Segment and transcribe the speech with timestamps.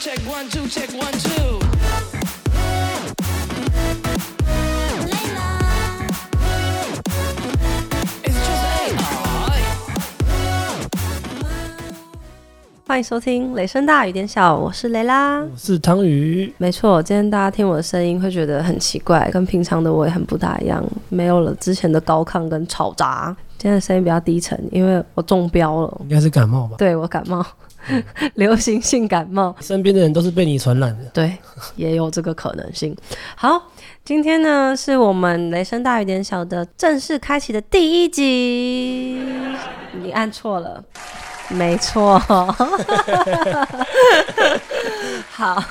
[0.00, 1.58] check one two check one two。
[8.22, 8.96] It's just eight.
[12.86, 15.40] 欢迎收听《雷声大雨点小》，我是雷拉。
[15.40, 23.34] 我是汤鱼，没错，今天大家听我的声音会觉得很奇怪，跟平常的我也很不大一样，没有了之前的高亢跟吵杂。
[23.58, 26.76] 今天的声音比较低沉，因为我中标了，应该是感冒吧？
[26.76, 27.44] 对我感冒，
[28.34, 29.54] 流行性感冒。
[29.60, 31.04] 身边的人都是被你传染的。
[31.12, 31.36] 对，
[31.76, 32.96] 也有这个可能性。
[33.34, 33.62] 好，
[34.04, 39.20] 今天呢是我们《雷声大雨点小》的正式开启的第一集。
[40.00, 40.82] 你按错了，
[41.48, 42.20] 没错。
[45.30, 45.62] 好，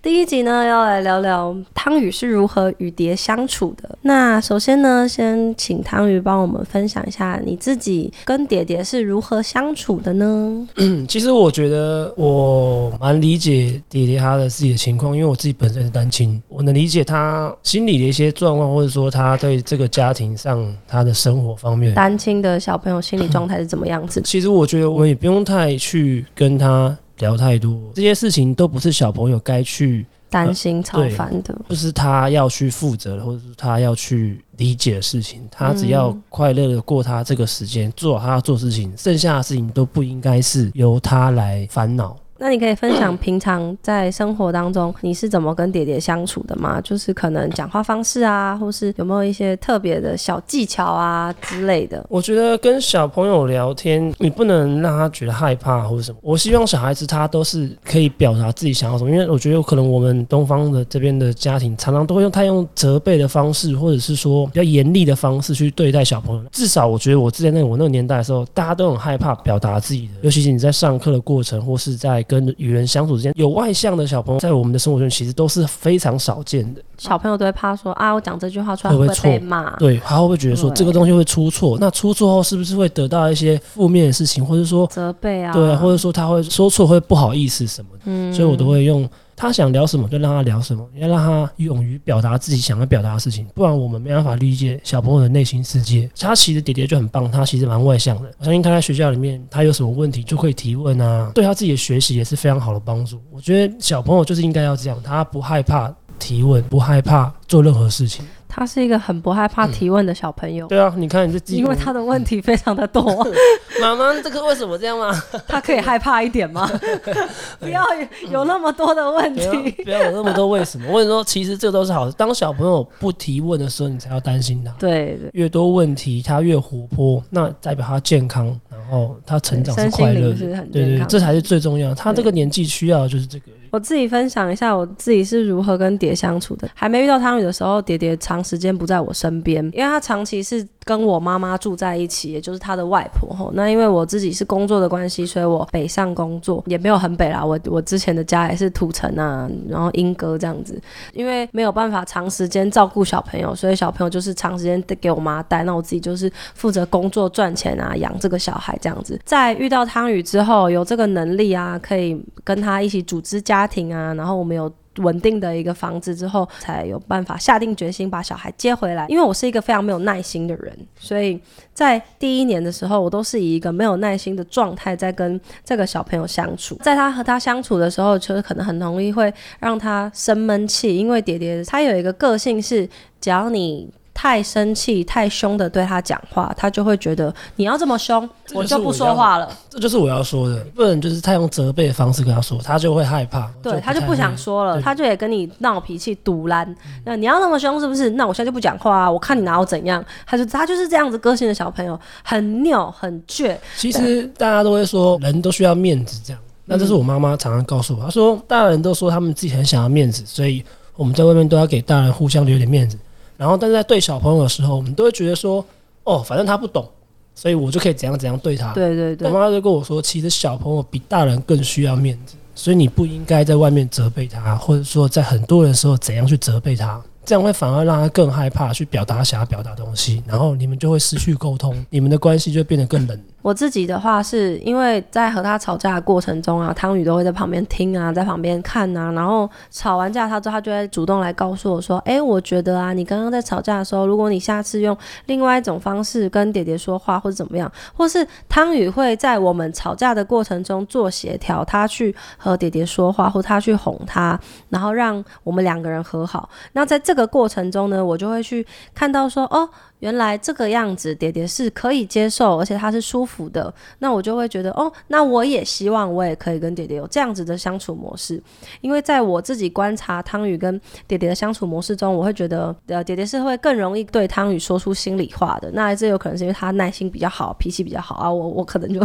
[0.00, 3.96] 第一集呢要来聊聊汤宇是如何与蝶相处的。
[4.02, 10.68] 那首先呢，先请汤宇帮我们分享一下你自己跟蝶蝶是如何相处的呢？
[10.76, 21.94] 嗯，其实我觉得我蛮理解蝶蝶他的自己的情况，因为我自己本身是单亲，我能理解他心里的一些状况，或者说他对这个家庭上他的生活方面。
[21.94, 24.20] 单亲的小朋友心理状态是怎么样子？
[24.24, 31.54] 其实我觉得我们也不用太去跟他聊太多，这些事情都不是小朋友该去，担心、操烦的。
[31.68, 35.40] 不是他要去负责的，或者是他要去理解的事情。
[35.50, 42.16] 他只要快乐的过他这个时间，做好他要做事情，剩下的事情都不应该是由他来烦恼。
[42.42, 46.80] 那你可以分享平常在生活当中你是怎么跟爹爹相处的吗？
[46.80, 52.04] 就是可能讲话方式啊，或是有没有一些特别的小技巧啊之类的？
[52.08, 56.18] 我觉得跟小朋友聊天，你不能让他觉得害怕或者什么。
[56.20, 66.42] 我希望小孩子他都是可以表达自己想要什么，因为我觉得有可能我们东方的这边的家庭常常都会用太用责备的方式，或者是说比较严厉的方式去对待小朋友。
[66.50, 76.80] 至少我觉得我之前那我那个年代的时候，大家都很害怕表达自己的，尤其是你在上课的过程，或是在跟与人相处之间，有外向的小朋友在我们的生活中其实都是非常少见的。
[76.96, 79.76] 小朋友都会怕说啊，我讲这句话出来会会不会错被骂？
[79.76, 81.76] 对，他会不会觉得说这个东西会出错？
[81.78, 88.00] 那出错后是不是会得到一些负面的事情，或者说责备啊，对啊，或者说他会说错会不好意思什么的？
[88.06, 89.06] 嗯所以我都会用
[89.42, 96.08] 他想聊什么就让他聊什么，要让他勇于表达自己想要表达的事情，不然我们没办法理解小朋友的内心世界。
[96.16, 98.32] 他其实爹爹就很棒，他其实蛮外向的。
[98.38, 103.20] 我相信他在学校里面，他有什么问题就可以提问啊，对他自己的学习也是非常好的帮助。
[103.32, 108.24] 我觉得小朋友就是应该要这样，他不害怕提问，不害怕做任何事情。
[108.54, 113.02] 他是一个很不害怕提问的小朋友，对啊，你看你这因为他的问题非常的多，
[113.80, 115.10] 妈妈这个为什么这样吗？
[115.48, 116.70] 他可以害怕一点吗？
[117.58, 119.70] 不要有有那么多的问不要题。
[119.82, 120.86] 不要有那么多为什么。
[120.90, 122.12] 我跟你说，其实这都是好的。
[122.12, 124.70] 当小朋友不提问的时候，你才要担心他。
[124.78, 131.08] 对对，越多问题，他越活泼，那代表他健康，然后他成长是快乐是很对对对，健康。
[131.08, 131.94] 这才是最重要。
[131.94, 133.46] 他这个年纪需要的就是这个。
[133.70, 136.68] 我自己分享一下我自己是如何跟蝶相处的。
[136.74, 143.50] 还没遇到汤宇的时候，蝶蝶时间不在我身边，因为他长期是跟我妈妈住在一起，也就是他的外婆吼。
[143.54, 147.44] 那因为我自己是工作的关系，所以我北上工作，也没有很北啦。
[147.44, 150.80] 我我之前的家也是土城啊，然后莺歌这样子。
[151.12, 159.18] 因为没有办法长时间照顾小朋友，所以小朋友就是长时间给我妈带，那我自己就是负责工作赚钱啊，养这个小孩这样子。
[159.24, 164.70] 在遇到汤宇之后，有这个能力啊，可以跟他一起组织家庭啊，然后我们有。
[164.98, 169.06] 稳定的一个房子之后，才有办法下定决心把小孩接回来。
[169.08, 171.40] 因为我是一个非常没有耐心的人，所以
[171.72, 176.74] 在第一年的时候，我都是以一个没有耐心的状态在跟这个小朋友相处。
[176.82, 182.86] 在他和他相处的时候，就是可能很容易会让他生闷气，因为叠叠他有一个个性是，
[183.20, 189.48] 只要你太生气、太凶的对他讲话，他就会觉得你要这么凶，我就不说话了。
[189.70, 193.50] 这就是我要说的，不能就是太用责备的方式跟他说，他就会害怕。
[193.62, 196.76] 对，他就不想说了，他就也跟你闹脾气、堵拦。
[197.04, 198.10] 那你要那么凶是不是？
[198.10, 199.10] 那我现在就不讲话啊！
[199.10, 200.04] 我看你拿我怎样？
[200.26, 203.56] 他就他就是这样子个性的小朋友，很拗、很倔。
[203.76, 206.42] 其实大家都会说，人都需要面子这样。
[206.64, 210.62] 那这是我妈妈常常告诉我，她说大人都说他们自己很想要面子，所以
[210.94, 212.96] 我们在外面都要给大人互相留点面子。
[213.42, 215.64] 然后，但是在对小朋友的时候，我们都会觉得说，
[216.04, 216.88] 哦，反正他不懂，
[217.34, 218.72] 所以我就可以怎样怎样对他。
[218.72, 227.02] 对对对我，妈妈就跟我说，其实小朋友比大人更需要面子，所以你不应该在外面责备他，或者说在很多人的时候怎样去责备他。
[227.24, 233.20] 这样会反而让他更害怕去表达想要表达的东西，然后你们就会失去沟通，你们的关系就会变得更冷。
[233.42, 244.96] 我自己的话，是因为在和他吵架的过程中啊，汤宇都会在旁边听啊，在旁边看啊，然后吵完架他之后，他就会主动来告诉我说：“哎，我觉得啊，你刚刚在吵架的时候，如果你下次用
[245.26, 254.38] 另外一种方式跟爹爹说话，或者怎么样， 或是汤宇会在我们吵架的过程中做协调，他去和爹爹说话，或他去哄他，
[254.68, 256.48] 然后让我们两个人和好。
[256.74, 258.64] 那在这个过程中呢，我就会去
[258.94, 259.68] 看到说，哦。”
[260.02, 268.42] 原来这个样子，爹爹是可以接受，而且他是舒服的，那我就会觉得哦，那我也希望我也可以跟爹爹有这样子的相处模式，
[268.80, 275.70] 因为在我自己观察汤宇跟爹爹的相处模式中，我会觉得呃，爹爹是会更容易对汤宇说出心里话的。
[275.70, 279.00] 那这有可能是因为他耐心比较好，脾气比较好啊，我我可能就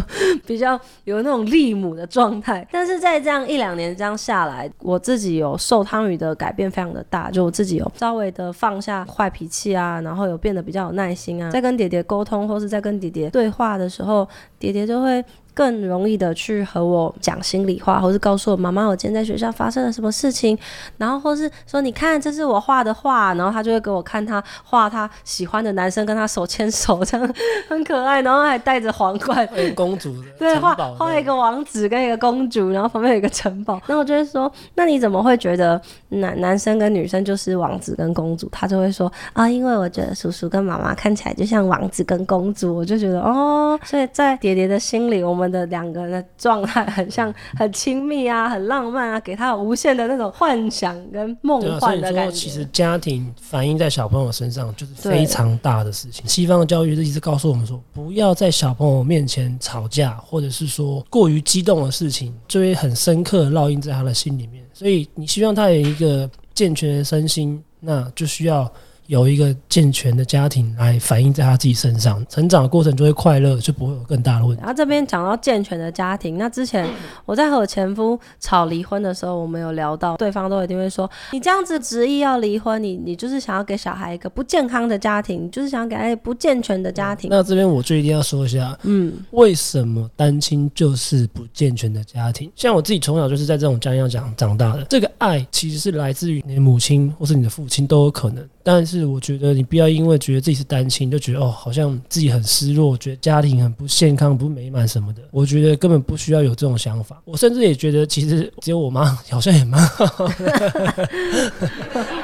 [0.47, 2.67] 比较有那种利母的状态。
[2.71, 10.86] 但是在这样一两年这样下来，我自己有受汤宇的改变非常的大，就我自己有稍微的放下坏脾气啊，然后有变得比较。
[10.87, 15.23] 有耐心啊，在跟爹爹沟通或是在跟爹爹对话的时候，爹爹就会。
[15.57, 20.55] 更容易的去和我讲心里话，或是告诉我妈妈我今天在学校发生了什么事情，
[20.97, 27.35] 然后或是说你看这是我画的画，然后他就会给我看他画他喜欢的男生跟他手牵手，这样
[27.67, 38.47] 很可爱，然后还带着皇冠， 公主的对画画一个王子跟一个公主，然后旁边有一个城堡，然后我就会说那你怎么会觉得男男生跟女生就是王子跟公主？
[38.51, 45.46] 他就会说啊，因为我觉得叔叔跟妈妈看起来就像王子跟公主，我就觉得哦，所以在爹爹的心里，我们。
[45.51, 52.31] 的两个人的状态很像， 很亲密啊，很浪漫啊，给他无限的那种幻想跟梦幻的感觉。
[52.31, 56.27] 其实家庭反映在小朋友身上就是非常大的事情。
[56.27, 64.63] 西方的教育一直告诉我们说，不要在小朋友面前吵架，或者是说过于激动的事情，就会很深刻的烙印在他的心里面。
[64.73, 68.71] 所以你希望他有一个健全的身心，那就需要。
[69.07, 74.61] 有一个健全的家庭来反映在他自己身上，成长的过程就会快乐，就不会有更大的问题。
[74.61, 76.87] 然后这边讲到健全的家庭，那之前
[77.25, 87.29] 我在和我前夫吵离婚的时候，我们有聊到，对方都一定会说，你这样子执意要离婚，你你就是想要给小孩一个不健康的家庭，就是想要给他不健全的家庭。
[87.29, 92.51] 那这边我就一定要说一下，嗯，为什么单亲就是不健全的家庭？
[92.55, 98.45] 像我自己从小就是在这种家庭长长大的，这个爱其实是来自于你的母亲或是你的父亲都有可能。
[98.69, 105.21] 但是我觉得你不要因为觉得自己是单亲，就觉得哦，好像自己很失落，觉得家庭很不健康、不美满什么的。
[105.31, 107.21] 我觉得根本不需要有这种想法。
[107.23, 110.25] 我甚至也觉得，其实只有我妈好像也蛮好。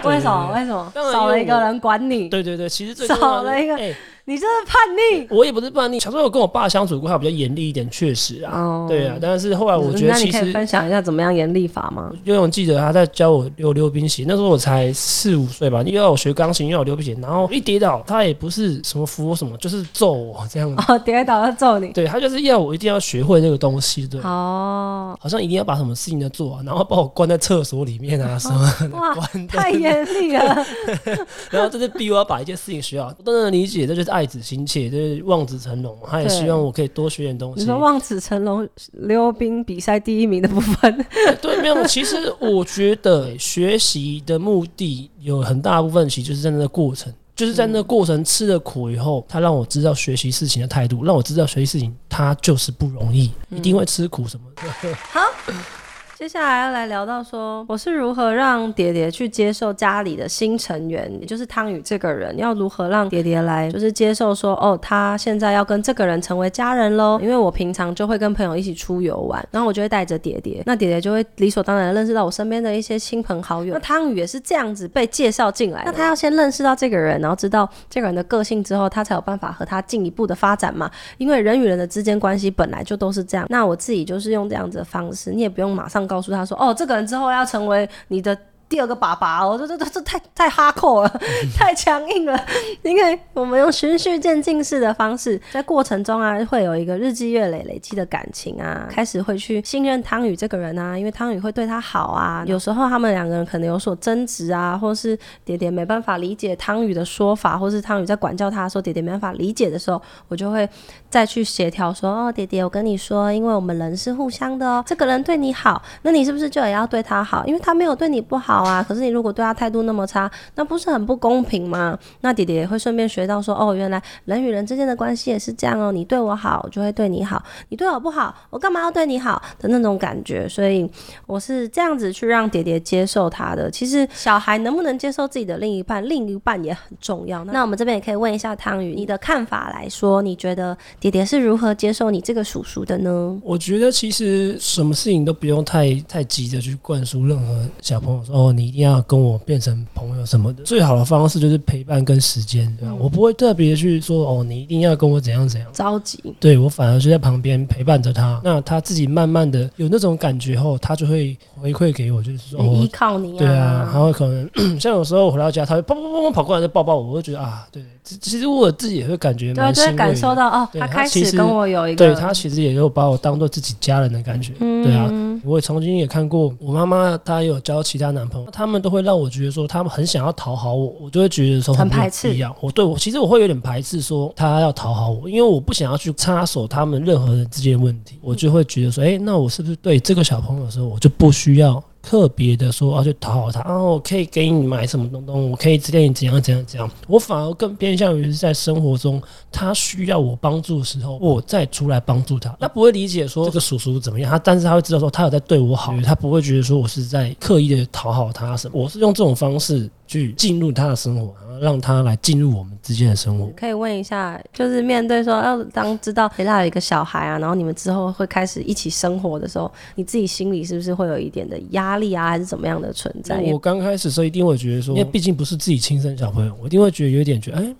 [0.04, 0.52] 为什么？
[0.54, 0.92] 为什么？
[1.14, 2.28] 少了一个人管你？
[2.28, 3.78] 对对对，其实最少了一个。
[4.26, 6.00] 你这是叛逆，我也不是叛逆。
[6.00, 9.18] 小时候我跟我爸相处过，他比较严厉一点，确实啊，对啊。
[9.22, 12.10] 但是后来我觉得，其实分享一下怎么样严厉法吗？
[12.24, 15.80] 因为我记得他在教我溜溜冰鞋，那时候我才四五岁吧。
[15.82, 20.82] 因为要我学钢琴，要我溜冰鞋，然后一跌倒，他也不是什么扶我什么，就是揍我这样子。
[20.88, 21.90] 哦，跌倒要揍你？
[21.90, 24.22] 对他就是要我一定要学会这个东西，对。
[24.22, 28.98] 哦，好像一定要把什么事情都做，然后把我关在厕所里面啊什么。
[28.98, 29.14] 哇，
[29.50, 30.66] 太严厉了。
[31.52, 34.90] 然后这是逼我要把一件事情学好，我都能理解，这就是爱子心切。
[34.90, 37.62] 就是望子成龙嘛，他也希望我可以多学点东西。
[37.62, 41.06] 你说望子成龙溜冰比赛第一名的部分，
[41.42, 41.88] 对，没有。
[41.88, 54.94] 其实我觉得学习的目的有很大部分，其实就是在那个过程，就是在那个过程吃了苦以后，他让我知道学习事情的态度，让我知道学习事情他就是不容易，一定会吃苦什么的。
[54.96, 55.22] 好。
[56.24, 67.20] 接下来要来聊到说，我是如何让蝶蝶去接受家里的新成员，也就是汤宇这个人，要如何让蝶蝶来就是接受说，哦，他现在要跟这个人成为家人喽。
[67.22, 73.74] 因为我平常就会跟朋友一起出游玩，然后我就会带着蝶蝶，那蝶蝶就会理所当然的认识到我身边的一些亲朋好友。
[73.74, 80.90] 那汤宇也是这样子被介绍进来，那他要先认识到这个人，然后知道这个人的个性之后，他才有办法和他进一步的发展嘛。
[81.18, 83.46] 因为人与人的之间关系本来就都是这样。
[83.50, 86.08] 那我自己就是用这样子的方式，你也不用马上。
[86.14, 88.38] 告诉他说：“哦，这个人之后要成为你的。”
[88.74, 91.22] 第二个爸爸哦，这这这这太太哈扣了，
[91.56, 92.36] 太强硬了。
[92.82, 102.44] 因为我们用循序渐进式的方式，在过程中啊，会有一个日积月累累积的感情啊，开始会去信任汤宇这个人啊，因为汤宇会对他好啊。
[102.48, 105.16] 有时候他们两个人可能有所争执啊，或是
[105.46, 110.68] 爹爹没办法理解汤宇的说法，或是汤宇在管教他说爹爹没办法理解的时候，我就会
[111.12, 117.46] 再去协调说：哦，爹爹，我跟你说，因为我们人是互相的哦，这个人对你好，那你是不是就也要对他好？
[117.46, 118.63] 因为他没有对你不好。
[118.64, 121.98] 好啊，可是你如果对他态度那么差，那不是很不公平吗？
[122.22, 127.38] 那弟弟也会顺便学到说，哦，原来人与人之间的关系也是这样哦，你对我好，我就会对你好；
[127.70, 130.48] 你对我不好，我干嘛要对你好的那种感觉。
[130.48, 130.90] 所以
[131.26, 133.70] 我是这样子去让爹爹接受他的。
[133.70, 137.44] 其实小孩能不能接受自己的另一半，另一半也很重要。
[137.46, 143.40] 那我们这边也可以问一下汤宇，你的看法来说，你觉得爹爹是如何接受你这个叔叔的呢？
[143.44, 150.64] 我觉得其实什么事情都不用太太急着去灌输任何小朋友说哦，你一定要跟我变成朋友什么的。
[150.64, 152.96] 最好的方式就是陪伴跟时间，对吧？
[153.00, 155.70] 我不会特别去说哦，你一定要跟我怎样怎样。
[155.72, 162.90] 着急，对我反而就在旁边陪伴着他，那他自己慢慢的有那种感觉后，他就会回馈给我，就是说哦依哦。
[162.92, 163.40] 靠你啊。
[163.40, 170.14] 对啊，他会可能 像有时候回到家，他会砰砰砰砰跑过来就抱抱我，我就觉得啊，对，其其实我自己也会感觉对感。
[170.16, 175.10] 受到哦，他开始跟我有一个，对他其实也有把我当做自己家人的感觉，嗯对啊，
[175.44, 182.56] 我也曾经也看过我妈妈，她也有交其他男朋友，他们都会让我觉得说他们很想要讨好我，我就会觉得说很排斥一样。
[182.62, 191.84] 我对我其实我会有点排斥说他要讨好我，因为我不想要去插手他们任何人之间的问题，我就会觉得说，哎、那我是不是对这个小朋友的时候，我就不需要。
[192.04, 202.56] 特别的说要去讨好他，啊，我可以给你买什么东东，我可以指点你怎样怎样怎样，我反而更偏向于是在生活中他需要我帮助的时候，我再出来帮助他。
[202.60, 208.80] 他不会理解说这个叔叔怎么样，他但是他会知道说他有在对我好，他不会觉得说我是在刻意的讨好他什么。
[208.80, 213.52] 我是用这种方式去进入他的生活，然后让他来进入我们之间的生活。
[213.56, 223.42] 可以问一下，就是面对说要当知道陪他有一个小孩啊，然后你们之后会开始一起生活的时候，你自己心里是不是会有一点的压力啊，还是怎么样的存在？
[223.52, 227.76] 我刚开始的时候一定会觉得说，因为毕竟不是自己亲生小朋友，我一定会觉得有点觉得哎。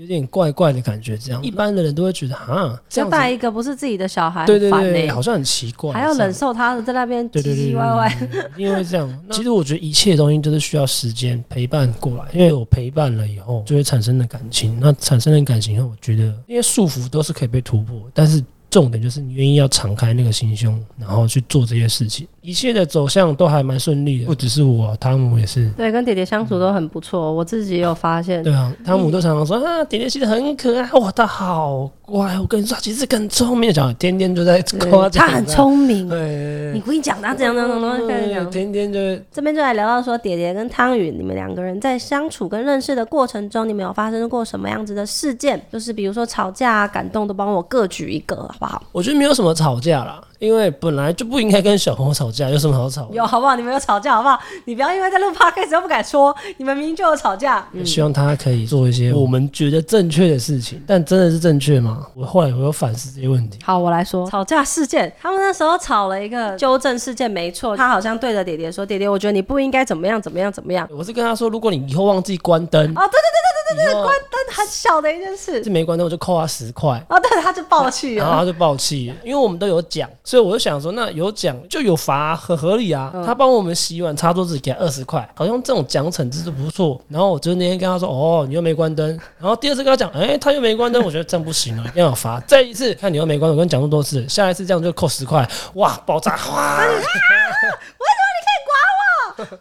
[0.00, 8.28] 有点怪怪的感觉，这样一般的人都会觉得啊，这就样带一个不是自己的小孩，对对对，欸好像很奇怪，还要忍受他在那边唧唧歪歪。
[8.56, 9.22] 因为这样。
[9.28, 14.78] 那其实我觉得一切东西都是需要时间陪伴过来，因为我陪伴了以后，就会产生了感情。
[14.80, 22.26] 那产生了感情后，我觉得因为束缚都是可以被突破，但是重点就是你愿意要敞开那个心胸，然后去做这些事情。
[22.42, 25.68] 一切的走向都还蛮顺利的，不只是我，汤姆也是。
[25.76, 28.42] 对，跟爹爹相处都很不错，我自己也有发现。
[28.42, 32.38] 对啊，汤姆都常常说 啊，爹爹其实很可爱，哇，他好乖。
[32.38, 36.08] 我跟你说，其实很聪明的，讲天天就在夸奖对他很聪明。
[36.08, 37.70] 对，你故意讲他怎样怎样
[38.06, 38.50] 怎样。
[38.50, 45.60] 天天就会这边就来聊到说，爹爹跟汤宇，你们两个人在相处跟认识的过程中，你们有发生过什么样子的事件？
[45.70, 48.80] 就是比如说吵架啊、感动，都帮我各举一个，好不好？
[48.92, 53.14] 我觉得没有什么吵架啦，因为本来就不应该跟小朋友吵架，有什么好吵的？
[53.14, 53.56] 有好不好？
[53.56, 54.38] 你们有吵架好不好？
[54.66, 57.66] 你不要因为在录 podcast 又不敢说，你们明明就有吵架。
[57.72, 62.06] 嗯，希望他可以做一些我们觉得正确的事情，但真的是正确吗？
[62.14, 63.58] 我后来我有反思这些问题。
[63.64, 65.12] 好，我来说吵架事件。
[65.20, 67.76] 他们那时候吵了一个纠正事件，没错。
[67.76, 70.86] 他好像对着爹爹说：“爹爹，我觉得你不应该怎么样怎么样怎么样。
[70.90, 75.62] 我是跟他说，如果你以后忘记关灯，哦，对对对对对对对，关灯很小的一件事。
[75.64, 77.02] 是没关灯，我就扣他十块。
[77.08, 77.18] 啊！
[77.22, 78.24] 但是，他就爆气了。
[78.24, 83.10] 然后他就爆气，因为我们都有奖，所以我就想说，那有奖就有罚，很合理啊。
[83.14, 87.00] 嗯他帮我们洗碗、擦桌子，给他二十块，好像这种奖惩制度不错。
[87.08, 89.06] 然后我就那天跟他说，哦，你又没关灯。
[89.38, 92.40] 然后第二次跟他讲，哎、他又没关灯，我觉得这样不行了，一定要有罚。
[92.40, 96.78] 再一次看你又没关灯，我跟你讲那么多次，下一次这样就扣十块，哇，爆炸，哇！
[96.80, 99.56] 为什么你可以管我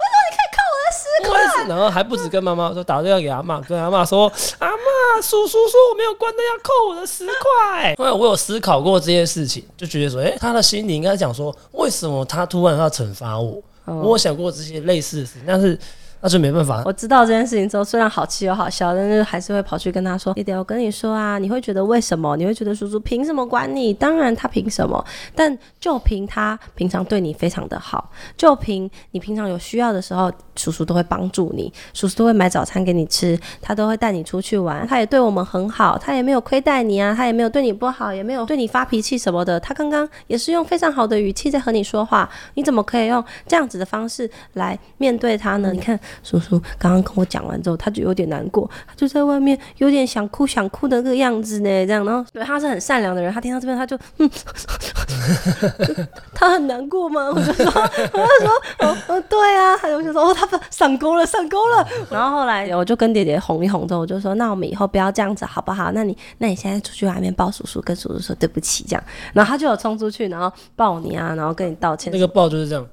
[1.67, 7.95] 然后还不止跟妈妈说，打电话给阿妈，跟阿妈说， 阿妈，叔叔说我没有关灯，要扣我的十块。
[7.97, 13.61] 后来我有思考过这件事情，就觉得说，哎、他的心里应该讲说，为什么他突然要惩罚我？
[13.85, 15.77] 我有想过这些类似的事情，但是
[16.21, 16.83] 那就没办法。
[16.85, 22.35] 我知道这件事情之后，虽然好气又好笑，但是还是会跑去跟他说：“弟弟，我跟你说啊，你会觉得为什么？
[22.35, 23.93] 你会觉得叔叔凭什么管你？
[23.93, 25.03] 当然他凭什么？
[25.33, 39.57] 但就凭他平常对你非常的好，就凭你平常有需要的时候，叔叔都会帮助你，叔叔都会买早餐给你吃，他都会带你出去玩，他也对我们很好，他也没有亏待你啊，他也没有对你不好，也没有对你发脾气什么的。
[39.59, 45.71] 他刚刚也是用非常好的语气在和你说话，你怎么可以用这样子的方式来面对他呢？
[45.71, 51.69] 你看。”叔叔刚刚跟我讲完之后，他就有点难过，他就在外面有点想哭想哭的那个样子呢。
[51.85, 54.29] 这样，然后对他是很善良的人，他听到这边他就嗯，
[56.33, 57.29] 他很难过吗？
[57.29, 61.87] 我就说，我就说，哦，哦对啊，我就说，哦，他上钩了，上钩了。
[62.09, 65.91] 然后后来我就跟爹爹哄一哄之后，我就说，那我们以后不要这样子好不好？
[65.91, 69.03] 那你那你现在出去外面抱叔叔，跟叔叔说对不起，这样。
[69.33, 72.19] 然后他就有冲出去，然后抱你啊，然后跟你道歉那。
[72.19, 72.85] 个抱就是这样，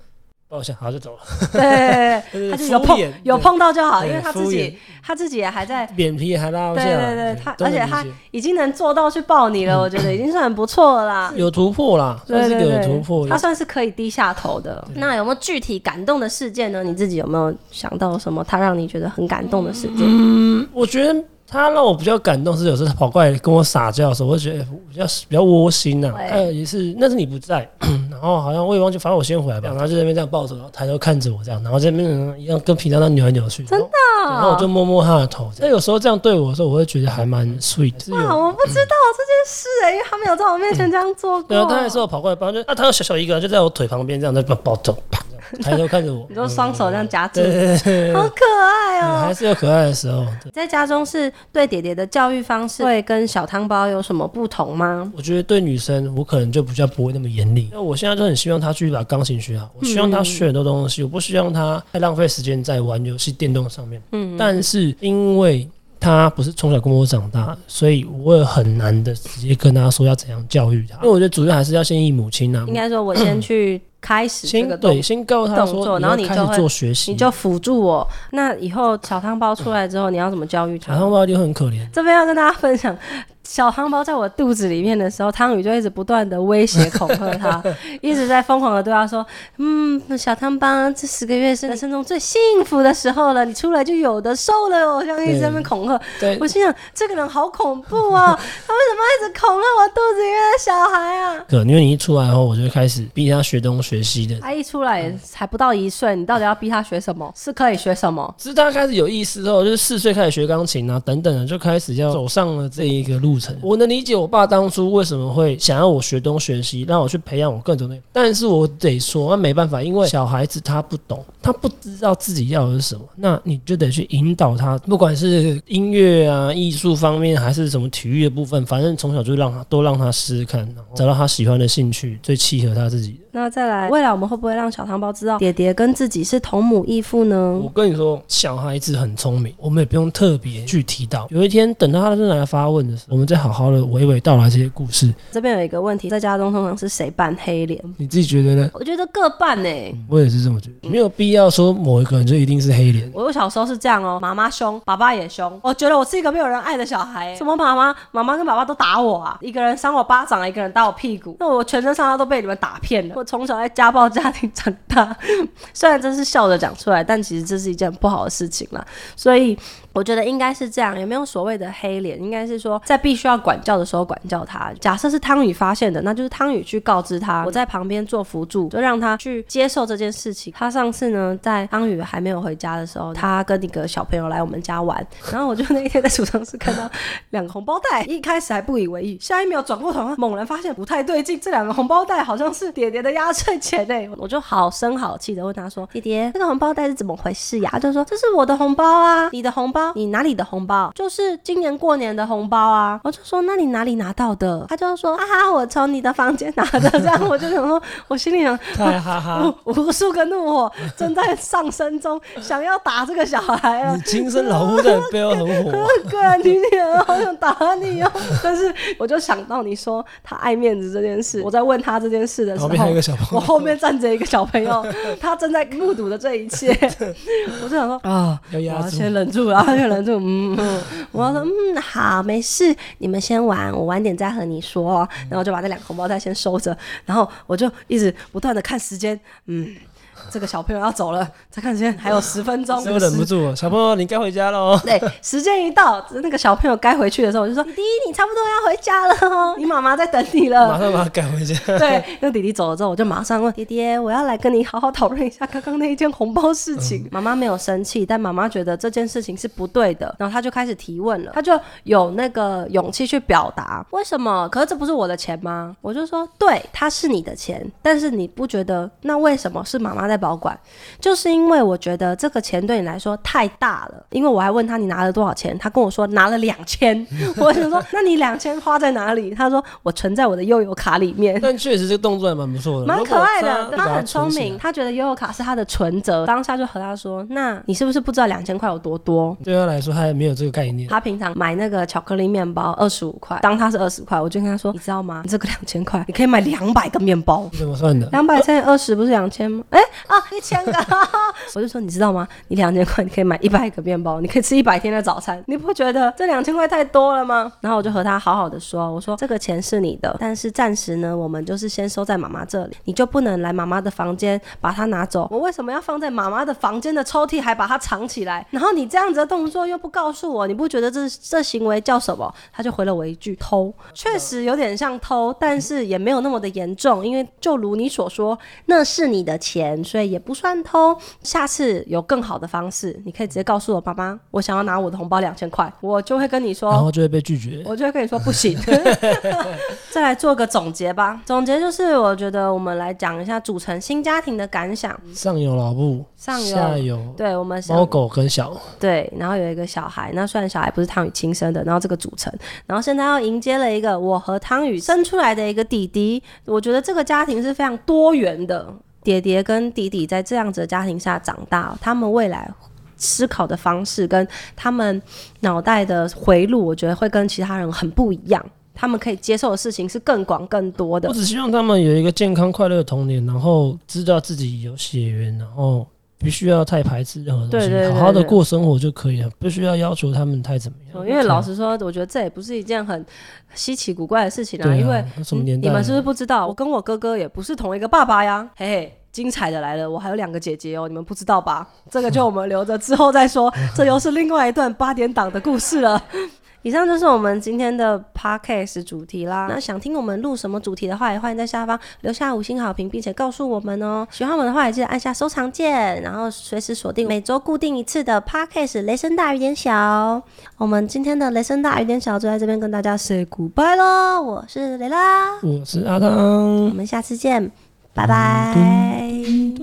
[0.49, 1.19] 抱一下，好就走了。
[1.53, 5.85] 对对对 他就有碰有碰到就好，因为他自己他自己也还在。
[5.97, 7.15] 脸皮还拉不对下来。
[7.15, 11.33] 对对，他而且他已经能做到去抱你了，我觉得已经算很不错了啦。
[11.37, 13.27] 有突破啦，对有突破。
[13.27, 14.87] 他算是可以低下头的。
[14.95, 16.85] 那有没有具体感动的事件呢？
[16.85, 20.07] 你自己有没有想到什么他让你觉得很感动的事件？
[20.07, 27.69] 嗯，我觉得他让我比较感动是，有时候他跑过来跟我撒娇的时候，我会觉得比较比较窝心呐、对还有也是，那是你不在，
[28.11, 33.87] 然后好像我也忘记，反正我先回来吧，然后就在那边这样抱着，然后抬头看着我这样，然后在那边一样跟平常那扭来扭去，真的，
[34.25, 35.51] 然后我就摸摸他的头。
[35.61, 38.17] 但有时候这样对我的时候，我会觉得还蛮 sweet 的。
[38.17, 41.49] 我不知道这件事哎、因为他没有在我面前这样做过。
[41.49, 45.21] 对啊，他那时候跑过来抱，就啊，他有小小一个，就在我腿旁边这样在抱抱走，啪。
[45.21, 45.26] 这样
[45.63, 50.27] 抬头看着我你，说双手这样夹住，对对对对好可爱对，哦、还是有可爱的时候。
[50.53, 55.11] 在家中是对爹爹的教育方式会跟小汤包有什么不同吗？
[55.17, 57.65] 我觉得对女生，我可能就比较不会那么严厉。
[57.65, 64.01] 因为我现在就很希望她继续把钢琴学好，我希望她学很多东西，我不希望她太浪费时间在玩游戏、电动上面。
[64.13, 65.69] 嗯，但是因为
[66.01, 70.97] 她不是从小跟我长大，所以我也很难的直接跟她说要怎样教育她。
[70.97, 78.07] 因为我觉得主要还是要先依母亲啊应，该说，我先 去开始这个动对，先告诉他动作说，然后你就会要开始做学习，你就辅助我。
[78.31, 80.93] 那以后小汤包出来之后，你要怎么教育他？
[80.93, 81.85] 小汤包就很可怜。
[81.93, 82.97] 这边要跟大家分享，
[83.47, 87.63] 小汤包在我肚子里面的时候，汤宇就一直不断的威胁恐吓他，
[88.03, 89.25] 一直在疯狂的对他说
[89.59, 95.99] ：“嗯，小汤包，这十个月是人生中最幸福的时候了，你出来就有的受了哦。”这样一直在那边恐吓。
[96.19, 98.35] 对我，心想，这个人好恐怖哦，
[98.67, 101.45] 他为什么一直恐吓我肚子里面的小孩啊？
[101.49, 104.39] 可因为你一出来后，我就开始逼他学东学西的。
[104.41, 107.31] 他一出来也还不到一岁，你到底要逼他学什么？
[107.37, 108.35] 是可以学什么？
[108.39, 113.57] 是他开始有意识之后，就是四岁开始学钢琴啊，等等的，就开始要走上了这一个路程。
[113.63, 133.19] 我能理解我爸当初为什么会想要我学东学西，让我去培养我各种的，但是我得说，那没办法，因为小孩子他不懂，他不知道自己要的是什么，那你就得去引导他，不管是音乐啊、艺术方面，还是什么体育的部分，反正从小就让他都让他试试看，然后找到他喜欢的兴趣，最契合他自己的。
[133.33, 137.69] 那再来，未来我们会不会让小汤包知道爹爹跟自己是同母异父呢我？
[137.69, 141.27] 跟你说，小孩子很聪明，我们也不用特别去提到。
[141.31, 145.13] 有一天等到他真的来发问的时候，我们再好好的娓娓道来这些故事。
[145.33, 147.83] 这边有一个问题，在家中通常是谁扮黑脸？
[147.97, 148.71] 你自己觉得呢？
[148.73, 149.69] 我觉得各扮呢、
[150.09, 153.11] 我也是这么觉得，没有必要说某一个人就一定是黑脸。
[153.13, 155.59] 我小时候是这样哦，妈妈凶，爸爸也凶。
[155.63, 157.35] 我觉得我是一个没有人爱的小孩。
[157.35, 161.37] 什么妈妈、妈妈跟爸爸都打我啊，一个人扇我巴掌，一个人打我屁股。
[161.41, 163.15] 那我全身上下都被你们打遍了。
[163.17, 165.17] 我从小在家暴家庭长大，
[165.75, 168.85] 虽然这是笑着讲出来，但其实这是一件不好的事情啦。
[169.17, 169.57] 所以
[169.97, 174.71] 我觉得应该是这样，也没有所谓的黑脸，应该是说在必须要管教的时候管教他。
[174.79, 180.53] 假设是汤宇发现的，那就是汤宇去告知他，我在旁边做辅助，就让他去接受这件事情。
[180.55, 186.87] 他上次呢，在汤宇还没有回家的时候，他跟一个小朋友来我们家玩，然后我就那一天在储藏室看到
[187.31, 200.91] 两个红包袋，一开始还不以为意，下一秒转过头，猛然发现不太对劲，这两个红包袋好像是爹爹的压岁钱哎，我就好声好气的问他说：“爹爹，这个红包袋是怎么回事呀？”他就说：“这是我的红包啊，你的红包，你哪里的红包？
[200.95, 206.91] 就是今年过年的红包啊。”我就说：“那你哪里拿到的？”他就说：“啊，我从你的房间拿的。
[206.99, 209.55] ”这样我就想说，我心里想，太哈哈！
[209.65, 214.03] 无无数个怒火正在上升中，想要打这个小孩了你。
[214.03, 218.11] 亲生老父在你背后很火、啊，个人女女儿，好想打你哦！
[218.43, 224.85] 但是我就想到你说他爱面子这件事，我在问他这件事的时候一，个小朋我后面站着一个小朋友，
[225.21, 226.77] 他正在目睹着这一切，
[227.63, 228.41] 我就想说啊。
[228.53, 228.87] 我要。
[228.87, 230.57] 先忍住，然没有忍住，嗯，
[231.13, 235.07] 我要说，嗯，好，没事，你们先玩，我晚点再和你说。
[235.29, 239.75] 然后就把那两个红包袋先收着，然后我就一直不断的看时间，嗯，
[240.31, 243.55] 这个小朋友要走了，再看时间还有十分钟，是不是忍不住？
[243.55, 244.81] 小朋友，你该回家了哦。
[244.85, 250.79] 对， 时间一到，那个小朋友该回去的时候，我就说：“弟弟，你差不多要回家了哦，你妈妈在等你了马。
[250.79, 257.09] 上把他赶回家。”对，那弟弟走了之后，我就马上问爹爹：“我要来跟你好好讨论一下刚刚那一件红包事情。
[257.11, 264.49] 妈妈没有生气，但妈妈觉得这件事情是不对的，然后她就开始提问了，她就有那个勇气去表达为什么？
[264.49, 265.77] 可是这不是我的钱吗？
[265.81, 270.59] 我就说：“对，它是你的钱，但是你不觉得那为什么是妈妈在保管？
[271.01, 279.35] 就是因为我觉得这个钱对你来说太大了，因为我还问他你拿了多少钱，他跟我说拿了两千， 我想说那你两千花在哪里？
[279.35, 281.39] 他说我存在我的悠游卡里面。
[281.43, 284.57] 但确实这个动作还蛮不错的，蛮可爱的，他很聪明。
[284.59, 290.89] 他觉得悠游卡是他的存折，当下就和他说：“那你是不是不知道两千块有多多？”对他来说，他也没有这个概念。
[290.89, 295.23] 他平常买那个巧克力面包二十五块，当他是二十块，我就跟他说：“你知道吗？
[295.25, 298.09] 你这个两千块，你可以买两百个面包。”你怎么算的？
[298.11, 299.65] 两百乘以二十不是两千吗？
[299.71, 300.73] 哎、啊，一千个。
[301.55, 302.27] 我就说，你知道吗？
[302.49, 307.51] 你两千块你可以买一百个面包，你可以吃一百天的早餐，你不觉得这两千块太多了吗？
[307.61, 315.29] 然后我就和他好好的说，我说这个钱是你的，但是暂时呢，我们就是先收在妈妈这里，你就不能来妈妈的房间把它拿走。
[315.31, 318.47] 我为什么要放在妈妈的房间的抽屉，还把它藏起来？
[318.51, 322.33] 然后你这样子的动作又不告诉我，你不觉得这这行为叫什么？
[322.53, 330.97] 他就回了我一句偷，确实有点像偷，但是也没有那么的严重，因为就如你所说，那是你的钱，所以也不算偷。
[331.23, 336.83] 下次有更好的方式，你可以直接告诉我妈妈，我想要拿我的红包两千块，我就会跟你说然。
[336.83, 337.63] 后就会被拒绝。
[337.65, 338.59] 我就会跟你说不行。
[339.91, 344.95] 再来做个总结吧，总结就是我觉得我们来讲一下组成新家庭的感想。
[345.15, 352.31] 上有老布，上有下有对我们想猫狗跟小，对，然后有一个小孩，那虽然小孩不是汤宇亲生的，然后这个组成，
[352.67, 358.67] 然后现在要迎接了一个我和汤宇生出来的一个弟弟，我觉得这个家庭是非常多元的。
[359.07, 362.51] 爹爹跟弟弟在这样子的家庭下长大，他们未来
[362.97, 365.01] 思考的方式跟他们
[365.43, 368.45] 脑袋的回路，我觉得会跟其他人很不一样。
[368.75, 371.15] 他们可以接受的事情是更广更多的我。
[371.15, 375.87] 只希望他们有一个健康快乐的童年，然后知道自己有血缘，然后
[376.19, 381.07] 不需要太排斥任何东西，对对对好好的过生活就可以了，不需要要求他们太怎么样。
[381.07, 383.05] 因为老实说，我觉得这也不是一件很
[383.55, 384.71] 稀奇古怪的事情啊。
[384.71, 386.47] 啊因为什么年代了你们是不是不知道？
[386.47, 388.49] 我跟我哥哥也不是同一个爸爸呀。
[388.57, 391.69] 嘿嘿，精彩的来了，我还有两个姐姐哦，你们不知道吧？
[391.91, 396.03] 这个就我们留着之后再说，这又是另外一段八点档的故事了。
[396.67, 399.47] 以上就是我们今天的 podcast 主题啦。
[399.49, 404.05] 那想听我们录什么主题的话，也欢迎在下方留下五星好评，并且告诉我们哦。
[404.11, 410.21] 喜欢我们的话，也记得按下收藏键，然后随时锁定每周固定一次的 podcast 雷声大雨点小。
[410.57, 414.21] 我们今天的雷声大雨点小就在这边跟大家 say goodbye 喽。
[414.21, 416.71] 我是雷拉，我是阿汤我。
[416.71, 417.49] 们下次见，
[417.95, 418.53] 拜拜。
[419.55, 419.63] 嘟